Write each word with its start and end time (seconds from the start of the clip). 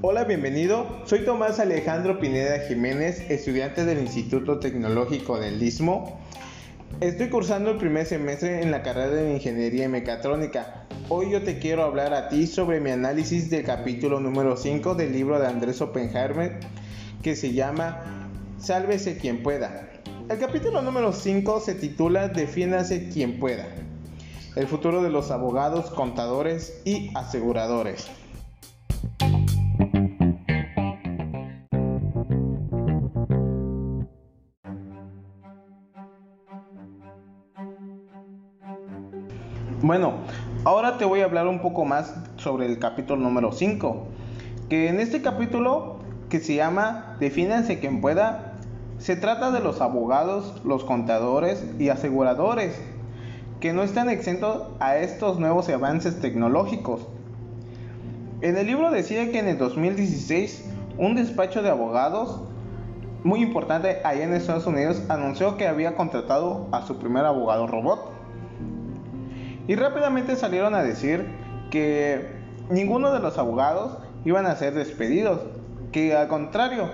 Hola, 0.00 0.24
bienvenido. 0.24 0.86
Soy 1.04 1.26
Tomás 1.26 1.60
Alejandro 1.60 2.18
Pineda 2.18 2.60
Jiménez, 2.60 3.22
estudiante 3.28 3.84
del 3.84 3.98
Instituto 3.98 4.60
Tecnológico 4.60 5.38
del 5.38 5.62
Istmo. 5.62 6.18
Estoy 7.00 7.28
cursando 7.28 7.72
el 7.72 7.76
primer 7.76 8.06
semestre 8.06 8.62
en 8.62 8.70
la 8.70 8.82
carrera 8.82 9.10
de 9.10 9.34
Ingeniería 9.34 9.90
Mecatrónica. 9.90 10.86
Hoy 11.10 11.32
yo 11.32 11.42
te 11.42 11.58
quiero 11.58 11.84
hablar 11.84 12.14
a 12.14 12.30
ti 12.30 12.46
sobre 12.46 12.80
mi 12.80 12.90
análisis 12.90 13.50
del 13.50 13.64
capítulo 13.64 14.20
número 14.20 14.56
5 14.56 14.94
del 14.94 15.12
libro 15.12 15.38
de 15.38 15.48
Andrés 15.48 15.82
Oppenheimer 15.82 16.60
que 17.22 17.36
se 17.36 17.52
llama 17.52 18.30
Sálvese 18.58 19.18
quien 19.18 19.42
pueda. 19.42 19.90
El 20.30 20.38
capítulo 20.38 20.80
número 20.80 21.12
5 21.12 21.60
se 21.60 21.74
titula 21.74 22.28
Defiéndase 22.28 23.10
quien 23.10 23.38
pueda. 23.38 23.66
El 24.56 24.66
futuro 24.68 25.02
de 25.02 25.10
los 25.10 25.30
abogados, 25.30 25.90
contadores 25.90 26.80
y 26.86 27.10
aseguradores. 27.14 28.10
Bueno, 39.82 40.14
ahora 40.64 40.96
te 40.96 41.04
voy 41.04 41.20
a 41.20 41.26
hablar 41.26 41.46
un 41.48 41.60
poco 41.60 41.84
más 41.84 42.14
sobre 42.36 42.64
el 42.64 42.78
capítulo 42.78 43.20
número 43.22 43.52
5. 43.52 44.06
Que 44.70 44.88
en 44.88 45.00
este 45.00 45.20
capítulo, 45.20 45.98
que 46.30 46.40
se 46.40 46.54
llama 46.54 47.18
Defínanse 47.20 47.78
quien 47.78 48.00
pueda, 48.00 48.54
se 48.96 49.16
trata 49.16 49.50
de 49.50 49.60
los 49.60 49.82
abogados, 49.82 50.62
los 50.64 50.82
contadores 50.82 51.62
y 51.78 51.90
aseguradores, 51.90 52.80
que 53.60 53.72
no 53.72 53.82
están 53.82 54.08
exentos 54.10 54.68
a 54.80 54.98
estos 54.98 55.38
nuevos 55.38 55.68
avances 55.68 56.20
tecnológicos. 56.20 57.06
En 58.42 58.56
el 58.56 58.66
libro 58.66 58.90
decía 58.90 59.30
que 59.32 59.38
en 59.38 59.48
el 59.48 59.58
2016 59.58 60.64
un 60.98 61.14
despacho 61.14 61.62
de 61.62 61.70
abogados 61.70 62.40
muy 63.24 63.42
importante 63.42 64.00
allá 64.04 64.24
en 64.24 64.34
Estados 64.34 64.66
Unidos 64.66 65.02
anunció 65.08 65.56
que 65.56 65.66
había 65.66 65.96
contratado 65.96 66.68
a 66.70 66.86
su 66.86 66.98
primer 66.98 67.24
abogado 67.24 67.66
robot. 67.66 68.12
Y 69.66 69.74
rápidamente 69.74 70.36
salieron 70.36 70.74
a 70.74 70.82
decir 70.82 71.26
que 71.70 72.30
ninguno 72.70 73.12
de 73.12 73.20
los 73.20 73.36
abogados 73.38 73.98
iban 74.24 74.46
a 74.46 74.54
ser 74.54 74.74
despedidos, 74.74 75.40
que 75.92 76.14
al 76.14 76.28
contrario, 76.28 76.90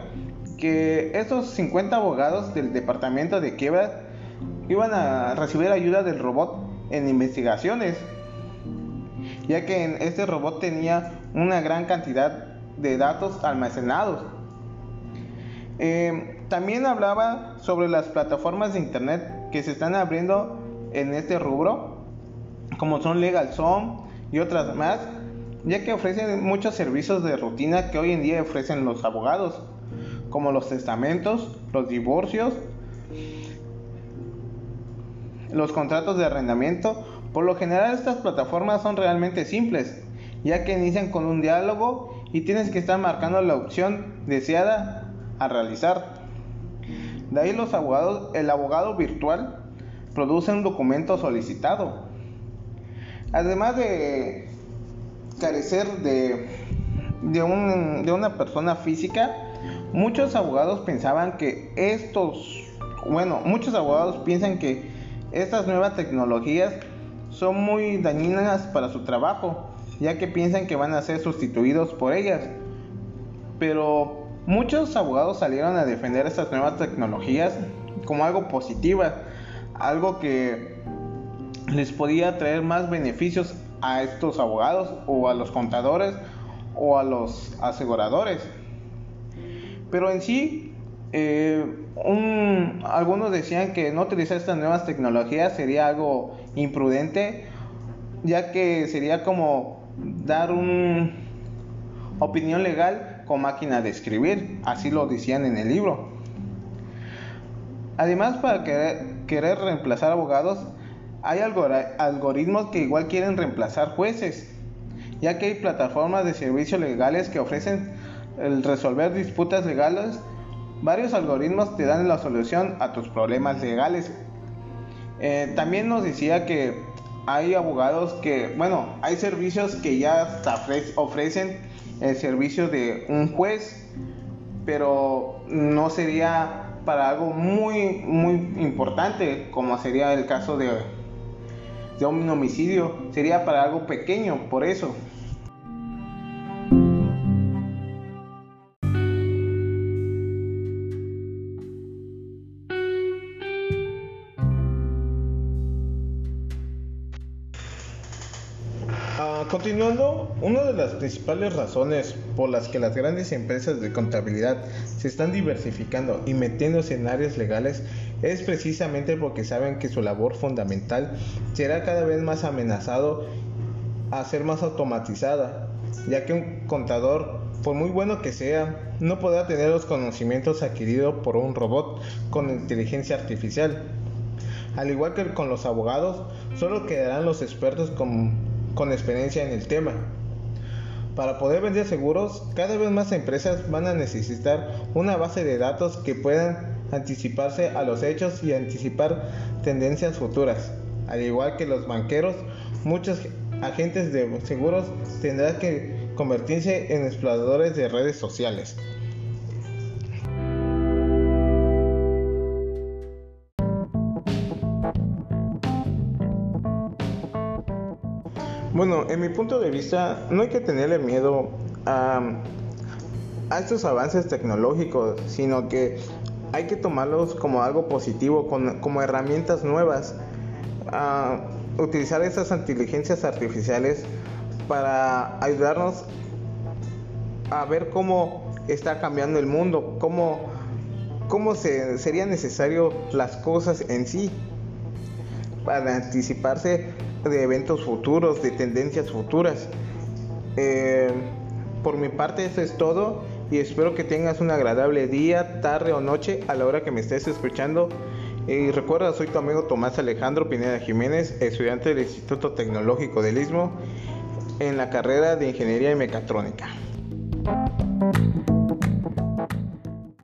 que 0.58 1.10
estos 1.14 1.50
50 1.50 1.96
abogados 1.96 2.54
del 2.54 2.72
departamento 2.72 3.40
de 3.40 3.56
quiebra 3.56 4.01
iban 4.72 4.92
a 4.94 5.34
recibir 5.34 5.70
ayuda 5.70 6.02
del 6.02 6.18
robot 6.18 6.56
en 6.90 7.08
investigaciones, 7.08 7.96
ya 9.46 9.66
que 9.66 9.96
este 10.00 10.26
robot 10.26 10.60
tenía 10.60 11.12
una 11.34 11.60
gran 11.60 11.84
cantidad 11.84 12.46
de 12.76 12.96
datos 12.96 13.44
almacenados. 13.44 14.22
Eh, 15.78 16.44
también 16.48 16.86
hablaba 16.86 17.56
sobre 17.60 17.88
las 17.88 18.06
plataformas 18.06 18.72
de 18.72 18.80
internet 18.80 19.50
que 19.50 19.62
se 19.62 19.72
están 19.72 19.94
abriendo 19.94 20.58
en 20.92 21.14
este 21.14 21.38
rubro 21.38 21.92
como 22.78 23.00
son 23.02 23.20
LegalZone 23.20 23.98
y 24.32 24.38
otras 24.38 24.74
más, 24.74 25.00
ya 25.64 25.84
que 25.84 25.92
ofrecen 25.92 26.42
muchos 26.42 26.74
servicios 26.74 27.22
de 27.22 27.36
rutina 27.36 27.90
que 27.90 27.98
hoy 27.98 28.12
en 28.12 28.22
día 28.22 28.42
ofrecen 28.42 28.84
los 28.84 29.04
abogados, 29.04 29.62
como 30.30 30.50
los 30.50 30.68
testamentos, 30.68 31.58
los 31.72 31.88
divorcios, 31.88 32.54
los 35.52 35.72
contratos 35.72 36.18
de 36.18 36.24
arrendamiento. 36.24 37.04
Por 37.32 37.44
lo 37.44 37.56
general 37.56 37.94
estas 37.94 38.16
plataformas 38.16 38.82
son 38.82 38.96
realmente 38.96 39.44
simples, 39.44 40.02
ya 40.44 40.64
que 40.64 40.72
inician 40.72 41.10
con 41.10 41.24
un 41.24 41.40
diálogo 41.40 42.22
y 42.32 42.42
tienes 42.42 42.70
que 42.70 42.78
estar 42.78 42.98
marcando 42.98 43.40
la 43.42 43.56
opción 43.56 44.06
deseada 44.26 45.12
a 45.38 45.48
realizar. 45.48 46.22
De 47.30 47.40
ahí 47.40 47.52
los 47.52 47.72
abogados, 47.72 48.30
el 48.34 48.50
abogado 48.50 48.96
virtual 48.96 49.58
produce 50.14 50.52
un 50.52 50.62
documento 50.62 51.16
solicitado 51.16 52.12
Además 53.32 53.76
de 53.78 54.46
carecer 55.40 55.86
de, 56.02 56.48
de, 57.22 57.42
una 57.42 58.36
persona 58.36 58.76
física, 58.76 59.34
muchos 59.94 60.36
abogados 60.36 60.80
pensaban 60.80 61.38
que 61.38 61.72
estos, 61.76 62.62
bueno, 63.08 63.40
muchos 63.46 63.74
abogados 63.74 64.16
piensan 64.24 64.58
que 64.58 64.91
estas 65.32 65.66
nuevas 65.66 65.96
tecnologías 65.96 66.74
son 67.30 67.62
muy 67.62 67.96
dañinas 67.96 68.62
para 68.68 68.90
su 68.90 69.04
trabajo, 69.04 69.70
ya 69.98 70.18
que 70.18 70.28
piensan 70.28 70.66
que 70.66 70.76
van 70.76 70.92
a 70.92 71.02
ser 71.02 71.20
sustituidos 71.20 71.94
por 71.94 72.12
ellas. 72.12 72.42
Pero 73.58 74.26
muchos 74.46 74.94
abogados 74.96 75.38
salieron 75.38 75.76
a 75.76 75.84
defender 75.84 76.26
estas 76.26 76.50
nuevas 76.50 76.76
tecnologías 76.76 77.54
como 78.04 78.24
algo 78.24 78.48
positiva, 78.48 79.14
algo 79.74 80.18
que 80.18 80.82
les 81.72 81.92
podía 81.92 82.36
traer 82.38 82.62
más 82.62 82.90
beneficios 82.90 83.54
a 83.80 84.02
estos 84.02 84.38
abogados 84.38 84.94
o 85.06 85.28
a 85.28 85.34
los 85.34 85.50
contadores 85.50 86.14
o 86.74 86.98
a 86.98 87.02
los 87.02 87.56
aseguradores. 87.60 88.42
Pero 89.90 90.10
en 90.10 90.20
sí, 90.22 90.71
eh, 91.12 91.64
algunos 92.84 93.30
decían 93.30 93.72
que 93.72 93.92
no 93.92 94.02
utilizar 94.02 94.36
estas 94.36 94.56
nuevas 94.56 94.86
tecnologías 94.86 95.54
sería 95.54 95.86
algo 95.86 96.38
imprudente, 96.54 97.44
ya 98.22 98.52
que 98.52 98.86
sería 98.88 99.24
como 99.24 99.82
dar 99.98 100.52
una 100.52 101.10
opinión 102.18 102.62
legal 102.62 103.22
con 103.26 103.42
máquina 103.42 103.82
de 103.82 103.90
escribir, 103.90 104.60
así 104.64 104.90
lo 104.90 105.06
decían 105.06 105.44
en 105.44 105.58
el 105.58 105.68
libro. 105.68 106.12
Además, 107.96 108.38
para 108.38 108.64
querer, 108.64 109.58
reemplazar 109.58 110.12
abogados, 110.12 110.58
hay 111.22 111.40
algoritmos 111.40 112.70
que 112.70 112.80
igual 112.80 113.06
quieren 113.06 113.36
reemplazar 113.36 113.90
jueces, 113.90 114.50
ya 115.20 115.38
que 115.38 115.46
hay 115.46 115.54
plataformas 115.54 116.24
de 116.24 116.34
servicios 116.34 116.80
legales 116.80 117.28
que 117.28 117.38
ofrecen 117.38 117.92
el 118.40 118.62
resolver 118.62 119.14
disputas 119.14 119.66
legales. 119.66 120.18
Varios 120.82 121.14
algoritmos 121.14 121.76
te 121.76 121.84
dan 121.84 122.08
la 122.08 122.18
solución 122.18 122.76
a 122.80 122.92
tus 122.92 123.08
problemas 123.08 123.60
legales. 123.62 124.12
Eh, 125.20 125.52
también 125.54 125.88
nos 125.88 126.02
decía 126.02 126.44
que 126.44 126.82
hay 127.26 127.54
abogados 127.54 128.14
que, 128.14 128.52
bueno, 128.56 128.86
hay 129.00 129.16
servicios 129.16 129.76
que 129.76 129.98
ya 129.98 130.42
ofrecen 130.96 131.60
el 132.00 132.16
servicio 132.16 132.68
de 132.68 133.06
un 133.08 133.32
juez, 133.32 133.86
pero 134.66 135.40
no 135.48 135.88
sería 135.88 136.78
para 136.84 137.10
algo 137.10 137.26
muy, 137.26 138.02
muy 138.04 138.32
importante, 138.58 139.48
como 139.52 139.78
sería 139.78 140.12
el 140.14 140.26
caso 140.26 140.58
de 140.58 140.68
de 142.02 142.06
un 142.06 142.28
homicidio 142.28 142.96
sería 143.12 143.44
para 143.44 143.62
algo 143.62 143.86
pequeño, 143.86 144.48
por 144.50 144.64
eso. 144.64 144.94
Continuando, 159.52 160.34
una 160.40 160.62
de 160.62 160.72
las 160.72 160.92
principales 160.92 161.54
razones 161.54 162.14
por 162.36 162.48
las 162.48 162.68
que 162.68 162.78
las 162.78 162.96
grandes 162.96 163.32
empresas 163.32 163.82
de 163.82 163.92
contabilidad 163.92 164.64
se 164.96 165.08
están 165.08 165.30
diversificando 165.30 166.22
y 166.24 166.32
metiéndose 166.32 166.94
en 166.94 167.06
áreas 167.06 167.36
legales 167.36 167.82
es 168.22 168.40
precisamente 168.40 169.14
porque 169.18 169.44
saben 169.44 169.78
que 169.78 169.90
su 169.90 170.00
labor 170.00 170.36
fundamental 170.36 171.18
será 171.52 171.84
cada 171.84 172.06
vez 172.06 172.22
más 172.22 172.44
amenazado 172.44 173.26
a 174.10 174.24
ser 174.24 174.42
más 174.42 174.62
automatizada, 174.62 175.68
ya 176.08 176.24
que 176.24 176.32
un 176.32 176.66
contador, 176.66 177.40
por 177.62 177.74
muy 177.74 177.90
bueno 177.90 178.22
que 178.22 178.32
sea, 178.32 178.94
no 179.00 179.18
podrá 179.18 179.46
tener 179.46 179.68
los 179.68 179.84
conocimientos 179.84 180.62
adquiridos 180.62 181.16
por 181.22 181.36
un 181.36 181.54
robot 181.54 182.00
con 182.30 182.48
inteligencia 182.48 183.16
artificial. 183.16 183.82
Al 184.76 184.90
igual 184.90 185.12
que 185.12 185.34
con 185.34 185.50
los 185.50 185.66
abogados, 185.66 186.22
solo 186.56 186.86
quedarán 186.86 187.26
los 187.26 187.42
expertos 187.42 187.90
con, 187.90 188.51
con 188.74 188.92
experiencia 188.92 189.42
en 189.44 189.50
el 189.50 189.66
tema. 189.66 189.92
Para 191.16 191.38
poder 191.38 191.60
vender 191.60 191.86
seguros, 191.86 192.42
cada 192.54 192.76
vez 192.76 192.90
más 192.90 193.12
empresas 193.12 193.70
van 193.70 193.86
a 193.86 193.94
necesitar 193.94 194.70
una 194.94 195.16
base 195.16 195.44
de 195.44 195.58
datos 195.58 195.98
que 195.98 196.14
puedan 196.14 196.72
anticiparse 196.90 197.68
a 197.68 197.82
los 197.82 198.02
hechos 198.02 198.42
y 198.42 198.54
anticipar 198.54 199.30
tendencias 199.62 200.16
futuras. 200.16 200.72
Al 201.08 201.20
igual 201.20 201.56
que 201.56 201.66
los 201.66 201.86
banqueros, 201.86 202.34
muchos 202.84 203.18
agentes 203.60 204.12
de 204.12 204.40
seguros 204.44 204.86
tendrán 205.20 205.58
que 205.58 206.10
convertirse 206.14 206.94
en 206.94 207.04
exploradores 207.04 207.76
de 207.76 207.88
redes 207.88 208.16
sociales. 208.16 208.76
Bueno, 218.74 219.04
en 219.10 219.20
mi 219.20 219.28
punto 219.28 219.60
de 219.60 219.70
vista, 219.70 220.26
no 220.30 220.40
hay 220.42 220.48
que 220.48 220.60
tenerle 220.60 220.98
miedo 220.98 221.50
a, 221.84 222.22
estos 223.60 223.84
avances 223.84 224.28
tecnológicos, 224.28 225.20
sino 225.26 225.68
que 225.68 225.98
hay 226.52 226.66
que 226.66 226.76
tomarlos 226.76 227.34
como 227.34 227.62
algo 227.62 227.86
positivo, 227.86 228.48
como 228.48 229.02
herramientas 229.02 229.62
nuevas. 229.62 230.14
A 230.90 231.40
utilizar 231.78 232.22
esas 232.22 232.50
inteligencias 232.50 233.24
artificiales 233.24 234.04
para 234.68 235.42
ayudarnos 235.44 236.04
a 237.50 237.66
ver 237.66 237.90
cómo 237.90 238.54
está 238.68 239.00
cambiando 239.00 239.38
el 239.38 239.46
mundo, 239.46 239.98
cómo, 240.00 240.40
cómo 241.28 241.54
se, 241.54 241.98
sería 241.98 242.24
necesario 242.24 242.94
las 243.12 243.36
cosas 243.36 243.84
en 243.90 244.06
sí 244.06 244.30
para 245.64 245.96
anticiparse 245.96 246.86
de 247.24 247.42
eventos 247.42 247.84
futuros, 247.84 248.42
de 248.42 248.50
tendencias 248.50 249.10
futuras. 249.10 249.68
Eh, 250.56 251.10
por 251.82 251.96
mi 251.96 252.08
parte 252.08 252.44
eso 252.44 252.60
es 252.60 252.76
todo 252.76 253.22
y 253.50 253.58
espero 253.58 253.94
que 253.94 254.04
tengas 254.04 254.40
un 254.40 254.50
agradable 254.50 255.06
día, 255.06 255.60
tarde 255.60 255.92
o 255.92 256.00
noche 256.00 256.40
a 256.48 256.54
la 256.54 256.66
hora 256.66 256.82
que 256.82 256.90
me 256.90 257.00
estés 257.00 257.26
escuchando. 257.28 257.88
Y 258.46 258.70
recuerda, 258.70 259.12
soy 259.12 259.28
tu 259.28 259.38
amigo 259.38 259.64
Tomás 259.64 259.98
Alejandro 259.98 260.48
Pineda 260.48 260.80
Jiménez, 260.80 261.40
estudiante 261.40 261.90
del 261.90 262.04
Instituto 262.04 262.52
Tecnológico 262.52 263.22
del 263.22 263.38
Istmo 263.38 263.72
en 264.58 264.76
la 264.76 264.90
carrera 264.90 265.36
de 265.36 265.50
Ingeniería 265.50 265.92
y 265.92 265.94
Mecatrónica. 265.94 266.68